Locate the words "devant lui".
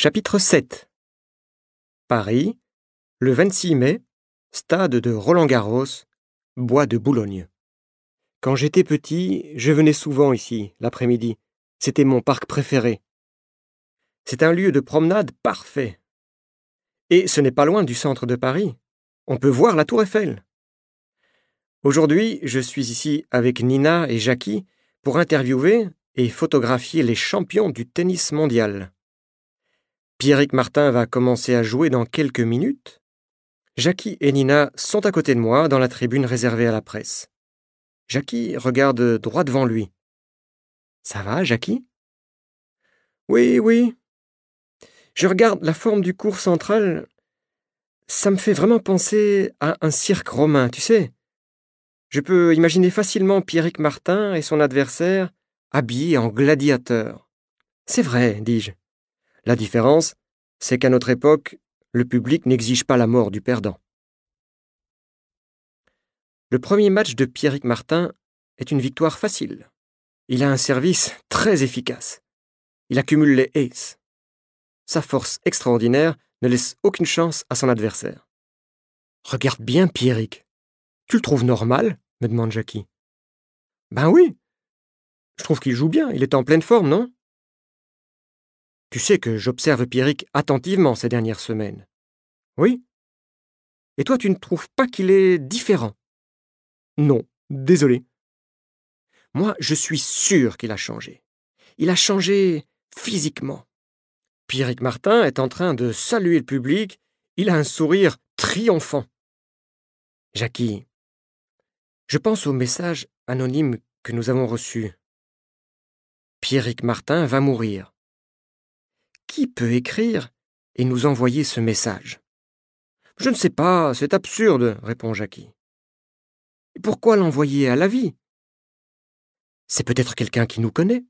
39.44-39.92